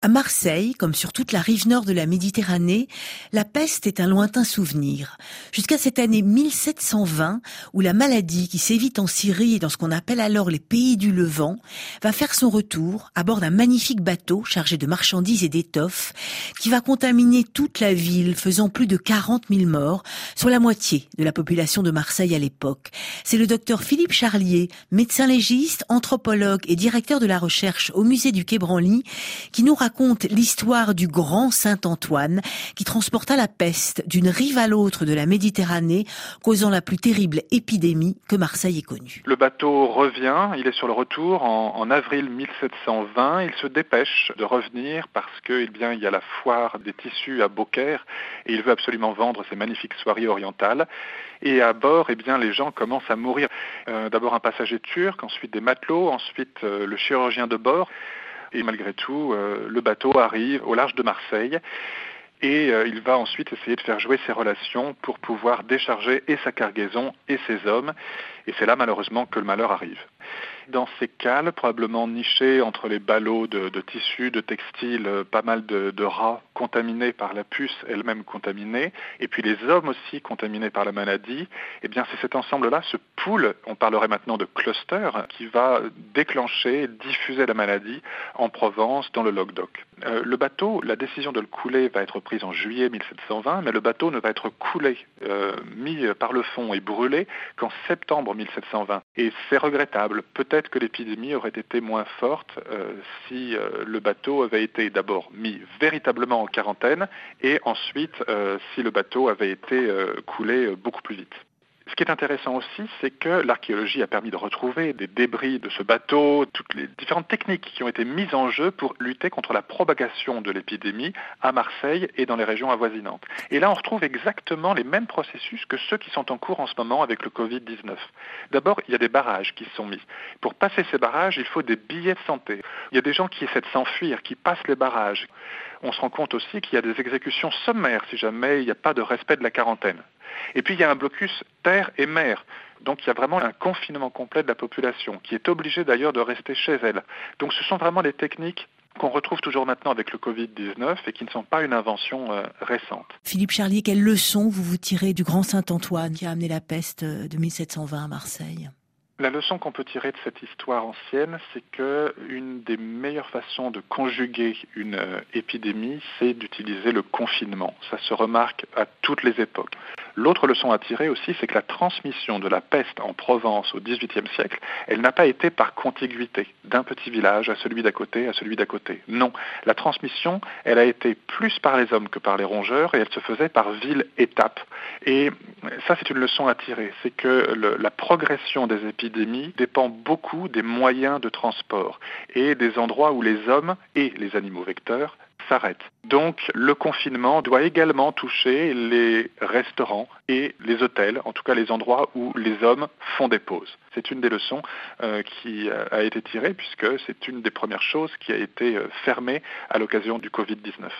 À 0.00 0.06
Marseille, 0.06 0.74
comme 0.74 0.94
sur 0.94 1.12
toute 1.12 1.32
la 1.32 1.40
rive 1.40 1.66
nord 1.66 1.84
de 1.84 1.92
la 1.92 2.06
Méditerranée, 2.06 2.86
la 3.32 3.44
peste 3.44 3.88
est 3.88 3.98
un 3.98 4.06
lointain 4.06 4.44
souvenir. 4.44 5.18
Jusqu'à 5.50 5.76
cette 5.76 5.98
année 5.98 6.22
1720, 6.22 7.40
où 7.72 7.80
la 7.80 7.94
maladie 7.94 8.46
qui 8.46 8.58
sévit 8.58 8.92
en 8.98 9.08
Syrie 9.08 9.56
et 9.56 9.58
dans 9.58 9.68
ce 9.68 9.76
qu'on 9.76 9.90
appelle 9.90 10.20
alors 10.20 10.50
les 10.50 10.60
pays 10.60 10.96
du 10.96 11.10
Levant, 11.10 11.56
va 12.00 12.12
faire 12.12 12.36
son 12.36 12.48
retour 12.48 13.10
à 13.16 13.24
bord 13.24 13.40
d'un 13.40 13.50
magnifique 13.50 14.00
bateau 14.00 14.44
chargé 14.44 14.76
de 14.76 14.86
marchandises 14.86 15.42
et 15.42 15.48
d'étoffes, 15.48 16.12
qui 16.60 16.70
va 16.70 16.80
contaminer 16.80 17.42
toute 17.42 17.80
la 17.80 17.92
ville, 17.92 18.36
faisant 18.36 18.68
plus 18.68 18.86
de 18.86 18.98
40 18.98 19.46
000 19.50 19.68
morts, 19.68 20.04
soit 20.36 20.52
la 20.52 20.60
moitié 20.60 21.08
de 21.18 21.24
la 21.24 21.32
population 21.32 21.82
de 21.82 21.90
Marseille 21.90 22.36
à 22.36 22.38
l'époque. 22.38 22.92
C'est 23.24 23.36
le 23.36 23.48
docteur 23.48 23.82
Philippe 23.82 24.12
Charlier, 24.12 24.68
médecin 24.92 25.26
légiste, 25.26 25.84
anthropologue 25.88 26.62
et 26.68 26.76
directeur 26.76 27.18
de 27.18 27.26
la 27.26 27.40
recherche 27.40 27.90
au 27.96 28.04
musée 28.04 28.30
du 28.30 28.44
Quai 28.44 28.60
Branly, 28.60 29.02
qui 29.50 29.64
nous 29.64 29.74
raconte 29.74 29.87
l'histoire 30.30 30.94
du 30.94 31.08
grand 31.08 31.50
Saint 31.50 31.80
Antoine 31.84 32.40
qui 32.76 32.84
transporta 32.84 33.36
la 33.36 33.48
peste 33.48 34.06
d'une 34.06 34.28
rive 34.28 34.58
à 34.58 34.66
l'autre 34.66 35.04
de 35.04 35.14
la 35.14 35.26
Méditerranée, 35.26 36.04
causant 36.42 36.70
la 36.70 36.80
plus 36.80 36.96
terrible 36.96 37.42
épidémie 37.50 38.16
que 38.28 38.36
Marseille 38.36 38.78
ait 38.78 38.82
connue. 38.82 39.22
Le 39.24 39.36
bateau 39.36 39.86
revient, 39.86 40.50
il 40.56 40.66
est 40.66 40.72
sur 40.72 40.86
le 40.86 40.92
retour 40.92 41.42
en, 41.42 41.90
avril 41.90 42.28
1720. 42.30 43.42
Il 43.42 43.54
se 43.54 43.66
dépêche 43.66 44.32
de 44.36 44.44
revenir 44.44 45.08
parce 45.08 45.40
que, 45.44 45.62
eh 45.62 45.94
il 45.94 46.00
y 46.00 46.06
a 46.06 46.10
la 46.10 46.22
foire 46.42 46.78
des 46.78 46.92
tissus 46.92 47.42
à 47.42 47.48
Beaucaire 47.48 48.04
et 48.46 48.54
il 48.54 48.62
veut 48.62 48.72
absolument 48.72 49.12
vendre 49.12 49.44
ses 49.48 49.56
magnifiques 49.56 49.94
soirées 50.02 50.26
orientales. 50.26 50.86
Et 51.42 51.62
à 51.62 51.72
bord, 51.72 52.10
eh 52.10 52.16
bien, 52.16 52.36
les 52.36 52.52
gens 52.52 52.72
commencent 52.72 53.10
à 53.10 53.16
mourir. 53.16 53.48
Euh, 53.88 54.08
d'abord 54.08 54.34
un 54.34 54.40
passager 54.40 54.80
turc, 54.80 55.22
ensuite 55.22 55.52
des 55.52 55.60
matelots, 55.60 56.08
ensuite 56.08 56.58
euh, 56.64 56.86
le 56.86 56.96
chirurgien 56.96 57.46
de 57.46 57.56
bord. 57.56 57.88
Et 58.52 58.62
malgré 58.62 58.94
tout, 58.94 59.32
euh, 59.32 59.66
le 59.68 59.80
bateau 59.80 60.18
arrive 60.18 60.66
au 60.66 60.74
large 60.74 60.94
de 60.94 61.02
Marseille 61.02 61.58
et 62.40 62.70
euh, 62.70 62.86
il 62.86 63.00
va 63.00 63.18
ensuite 63.18 63.52
essayer 63.52 63.76
de 63.76 63.80
faire 63.80 63.98
jouer 63.98 64.18
ses 64.26 64.32
relations 64.32 64.94
pour 65.02 65.18
pouvoir 65.18 65.64
décharger 65.64 66.22
et 66.28 66.36
sa 66.44 66.52
cargaison 66.52 67.12
et 67.28 67.38
ses 67.46 67.66
hommes. 67.66 67.92
Et 68.46 68.54
c'est 68.58 68.66
là 68.66 68.76
malheureusement 68.76 69.26
que 69.26 69.38
le 69.38 69.44
malheur 69.44 69.72
arrive 69.72 70.00
dans 70.68 70.88
ces 70.98 71.08
cales, 71.08 71.52
probablement 71.52 72.06
nichées 72.06 72.60
entre 72.60 72.88
les 72.88 72.98
ballots 72.98 73.46
de, 73.46 73.80
tissus, 73.80 74.30
de 74.30 74.40
textiles, 74.40 75.06
euh, 75.06 75.24
pas 75.24 75.42
mal 75.42 75.66
de, 75.66 76.04
rats 76.04 76.42
contaminés 76.54 77.12
par 77.12 77.34
la 77.34 77.44
puce 77.44 77.76
elle-même 77.88 78.24
contaminée, 78.24 78.92
et 79.20 79.28
puis 79.28 79.42
les 79.42 79.62
hommes 79.68 79.88
aussi 79.88 80.20
contaminés 80.20 80.70
par 80.70 80.84
la 80.84 80.92
maladie, 80.92 81.46
eh 81.82 81.88
bien 81.88 82.04
c'est 82.10 82.20
cet 82.20 82.34
ensemble-là, 82.34 82.82
ce 82.90 82.96
pool, 83.16 83.54
on 83.66 83.74
parlerait 83.74 84.08
maintenant 84.08 84.38
de 84.38 84.44
cluster, 84.44 85.10
qui 85.28 85.46
va 85.46 85.80
déclencher, 86.14 86.88
diffuser 86.88 87.46
la 87.46 87.54
maladie 87.54 88.02
en 88.34 88.48
Provence, 88.48 89.10
dans 89.12 89.22
le 89.22 89.30
Languedoc. 89.30 89.86
Euh, 90.06 90.22
le 90.24 90.36
bateau, 90.36 90.80
la 90.82 90.96
décision 90.96 91.32
de 91.32 91.40
le 91.40 91.46
couler 91.46 91.88
va 91.88 92.02
être 92.02 92.20
prise 92.20 92.44
en 92.44 92.52
juillet 92.52 92.88
1720, 92.88 93.62
mais 93.62 93.72
le 93.72 93.80
bateau 93.80 94.10
ne 94.10 94.18
va 94.18 94.30
être 94.30 94.48
coulé, 94.48 94.98
euh, 95.24 95.52
mis 95.76 96.06
par 96.18 96.32
le 96.32 96.42
fond 96.42 96.72
et 96.72 96.80
brûlé 96.80 97.26
qu'en 97.56 97.70
septembre 97.86 98.34
1720. 98.34 99.02
Et 99.16 99.32
c'est 99.48 99.58
regrettable. 99.58 100.22
Peut-être 100.34 100.57
que 100.66 100.78
l'épidémie 100.78 101.34
aurait 101.34 101.50
été 101.50 101.80
moins 101.80 102.04
forte 102.18 102.58
euh, 102.70 102.92
si 103.26 103.56
euh, 103.56 103.84
le 103.86 104.00
bateau 104.00 104.42
avait 104.42 104.64
été 104.64 104.90
d'abord 104.90 105.30
mis 105.32 105.60
véritablement 105.80 106.42
en 106.42 106.46
quarantaine 106.46 107.06
et 107.40 107.60
ensuite 107.64 108.14
euh, 108.28 108.58
si 108.74 108.82
le 108.82 108.90
bateau 108.90 109.28
avait 109.28 109.50
été 109.50 109.88
coulé 110.26 110.74
beaucoup 110.74 111.02
plus 111.02 111.14
vite. 111.14 111.34
Ce 111.88 111.94
qui 111.94 112.02
est 112.02 112.10
intéressant 112.10 112.54
aussi, 112.54 112.82
c'est 113.00 113.10
que 113.10 113.28
l'archéologie 113.28 114.02
a 114.02 114.06
permis 114.06 114.30
de 114.30 114.36
retrouver 114.36 114.92
des 114.92 115.06
débris 115.06 115.58
de 115.58 115.70
ce 115.70 115.82
bateau, 115.82 116.44
toutes 116.52 116.74
les 116.74 116.86
différentes 116.98 117.28
techniques 117.28 117.72
qui 117.74 117.82
ont 117.82 117.88
été 117.88 118.04
mises 118.04 118.34
en 118.34 118.50
jeu 118.50 118.70
pour 118.70 118.94
lutter 119.00 119.30
contre 119.30 119.54
la 119.54 119.62
propagation 119.62 120.42
de 120.42 120.50
l'épidémie 120.50 121.14
à 121.40 121.50
Marseille 121.52 122.08
et 122.16 122.26
dans 122.26 122.36
les 122.36 122.44
régions 122.44 122.70
avoisinantes. 122.70 123.24
Et 123.50 123.58
là, 123.58 123.70
on 123.70 123.74
retrouve 123.74 124.04
exactement 124.04 124.74
les 124.74 124.84
mêmes 124.84 125.06
processus 125.06 125.64
que 125.64 125.78
ceux 125.88 125.96
qui 125.96 126.10
sont 126.10 126.30
en 126.30 126.36
cours 126.36 126.60
en 126.60 126.66
ce 126.66 126.74
moment 126.76 127.02
avec 127.02 127.24
le 127.24 127.30
Covid-19. 127.30 127.96
D'abord, 128.50 128.80
il 128.86 128.92
y 128.92 128.94
a 128.94 128.98
des 128.98 129.08
barrages 129.08 129.54
qui 129.54 129.66
sont 129.74 129.86
mis. 129.86 130.00
Pour 130.42 130.54
passer 130.54 130.84
ces 130.90 130.98
barrages, 130.98 131.38
il 131.38 131.46
faut 131.46 131.62
des 131.62 131.76
billets 131.76 132.14
de 132.14 132.20
santé. 132.26 132.60
Il 132.92 132.96
y 132.96 132.98
a 132.98 133.02
des 133.02 133.14
gens 133.14 133.28
qui 133.28 133.44
essaient 133.44 133.62
de 133.62 133.66
s'enfuir, 133.72 134.22
qui 134.22 134.34
passent 134.34 134.66
les 134.68 134.76
barrages. 134.76 135.26
On 135.82 135.92
se 135.92 136.00
rend 136.00 136.10
compte 136.10 136.34
aussi 136.34 136.60
qu'il 136.60 136.74
y 136.74 136.78
a 136.78 136.82
des 136.82 137.00
exécutions 137.00 137.50
sommaires 137.64 138.04
si 138.10 138.18
jamais 138.18 138.60
il 138.60 138.66
n'y 138.66 138.70
a 138.70 138.74
pas 138.74 138.94
de 138.94 139.00
respect 139.00 139.36
de 139.36 139.42
la 139.42 139.50
quarantaine. 139.50 140.02
Et 140.54 140.62
puis 140.62 140.74
il 140.74 140.80
y 140.80 140.84
a 140.84 140.90
un 140.90 140.96
blocus 140.96 141.44
terre 141.62 141.90
et 141.98 142.06
mer. 142.06 142.44
Donc 142.82 143.02
il 143.02 143.08
y 143.08 143.10
a 143.10 143.14
vraiment 143.14 143.38
un 143.38 143.52
confinement 143.52 144.10
complet 144.10 144.42
de 144.42 144.48
la 144.48 144.54
population, 144.54 145.20
qui 145.22 145.34
est 145.34 145.48
obligée 145.48 145.84
d'ailleurs 145.84 146.12
de 146.12 146.20
rester 146.20 146.54
chez 146.54 146.78
elle. 146.82 147.02
Donc 147.38 147.52
ce 147.52 147.64
sont 147.64 147.76
vraiment 147.76 148.00
les 148.00 148.12
techniques 148.12 148.68
qu'on 148.98 149.08
retrouve 149.08 149.40
toujours 149.40 149.64
maintenant 149.64 149.92
avec 149.92 150.12
le 150.12 150.18
Covid-19 150.18 150.96
et 151.06 151.12
qui 151.12 151.24
ne 151.24 151.30
sont 151.30 151.44
pas 151.44 151.62
une 151.62 151.72
invention 151.72 152.32
euh, 152.32 152.42
récente. 152.60 153.06
Philippe 153.22 153.52
Charlier, 153.52 153.82
quelle 153.82 154.02
leçon 154.02 154.48
vous 154.48 154.62
vous 154.62 154.76
tirez 154.76 155.12
du 155.12 155.22
grand 155.22 155.42
Saint-Antoine 155.42 156.14
qui 156.14 156.26
a 156.26 156.30
amené 156.30 156.48
la 156.48 156.60
peste 156.60 157.04
euh, 157.04 157.28
de 157.28 157.36
1720 157.36 158.04
à 158.04 158.08
Marseille? 158.08 158.70
La 159.18 159.30
leçon 159.30 159.58
qu'on 159.58 159.72
peut 159.72 159.84
tirer 159.84 160.12
de 160.12 160.16
cette 160.22 160.42
histoire 160.42 160.86
ancienne, 160.86 161.38
c'est 161.52 161.62
que 161.72 162.14
une 162.28 162.62
des 162.62 162.76
meilleures 162.76 163.30
façons 163.30 163.70
de 163.70 163.80
conjuguer 163.80 164.56
une 164.76 164.94
euh, 164.94 165.20
épidémie, 165.34 166.00
c'est 166.18 166.34
d'utiliser 166.34 166.92
le 166.92 167.02
confinement. 167.02 167.74
Ça 167.90 167.98
se 167.98 168.14
remarque 168.14 168.66
à 168.76 168.86
toutes 169.02 169.24
les 169.24 169.40
époques. 169.40 169.74
L'autre 170.14 170.46
leçon 170.46 170.72
à 170.72 170.78
tirer 170.78 171.08
aussi, 171.08 171.34
c'est 171.38 171.46
que 171.46 171.54
la 171.54 171.62
transmission 171.62 172.38
de 172.38 172.48
la 172.48 172.60
peste 172.60 172.98
en 173.00 173.12
Provence 173.12 173.72
au 173.74 173.80
XVIIIe 173.80 174.26
siècle, 174.34 174.58
elle 174.86 175.00
n'a 175.00 175.12
pas 175.12 175.26
été 175.26 175.50
par 175.50 175.74
contiguïté 175.74 176.48
d'un 176.64 176.82
petit 176.82 177.10
village 177.10 177.48
à 177.48 177.56
celui 177.56 177.82
d'à 177.82 177.92
côté, 177.92 178.26
à 178.26 178.32
celui 178.32 178.56
d'à 178.56 178.66
côté. 178.66 179.00
Non, 179.06 179.32
la 179.64 179.74
transmission, 179.74 180.40
elle 180.64 180.78
a 180.78 180.84
été 180.84 181.14
plus 181.14 181.56
par 181.60 181.76
les 181.76 181.92
hommes 181.92 182.08
que 182.08 182.18
par 182.18 182.36
les 182.36 182.44
rongeurs 182.44 182.94
et 182.94 182.98
elle 182.98 183.12
se 183.12 183.20
faisait 183.20 183.48
par 183.48 183.70
ville-étape. 183.70 184.60
Ça, 185.86 185.96
c'est 185.98 186.10
une 186.10 186.18
leçon 186.18 186.46
à 186.46 186.54
tirer, 186.54 186.92
c'est 187.02 187.10
que 187.10 187.54
la 187.78 187.90
progression 187.90 188.66
des 188.66 188.86
épidémies 188.86 189.52
dépend 189.56 189.88
beaucoup 189.88 190.48
des 190.48 190.62
moyens 190.62 191.20
de 191.20 191.28
transport 191.28 192.00
et 192.34 192.54
des 192.54 192.78
endroits 192.78 193.12
où 193.12 193.22
les 193.22 193.48
hommes 193.48 193.76
et 193.94 194.12
les 194.16 194.36
animaux 194.36 194.62
vecteurs 194.62 195.16
s'arrête. 195.48 195.80
Donc 196.04 196.50
le 196.54 196.74
confinement 196.74 197.42
doit 197.42 197.62
également 197.62 198.12
toucher 198.12 198.74
les 198.74 199.30
restaurants 199.40 200.08
et 200.28 200.54
les 200.60 200.82
hôtels, 200.82 201.20
en 201.24 201.32
tout 201.32 201.42
cas 201.42 201.54
les 201.54 201.70
endroits 201.70 202.10
où 202.14 202.32
les 202.36 202.62
hommes 202.62 202.88
font 203.16 203.28
des 203.28 203.38
pauses. 203.38 203.78
C'est 203.94 204.10
une 204.10 204.20
des 204.20 204.28
leçons 204.28 204.62
euh, 205.02 205.22
qui 205.22 205.68
euh, 205.68 205.84
a 205.90 206.02
été 206.02 206.22
tirée 206.22 206.54
puisque 206.54 206.86
c'est 207.06 207.28
une 207.28 207.42
des 207.42 207.50
premières 207.50 207.82
choses 207.82 208.14
qui 208.20 208.32
a 208.32 208.36
été 208.36 208.76
euh, 208.76 208.88
fermée 209.04 209.42
à 209.70 209.78
l'occasion 209.78 210.18
du 210.18 210.30
Covid-19. 210.30 210.90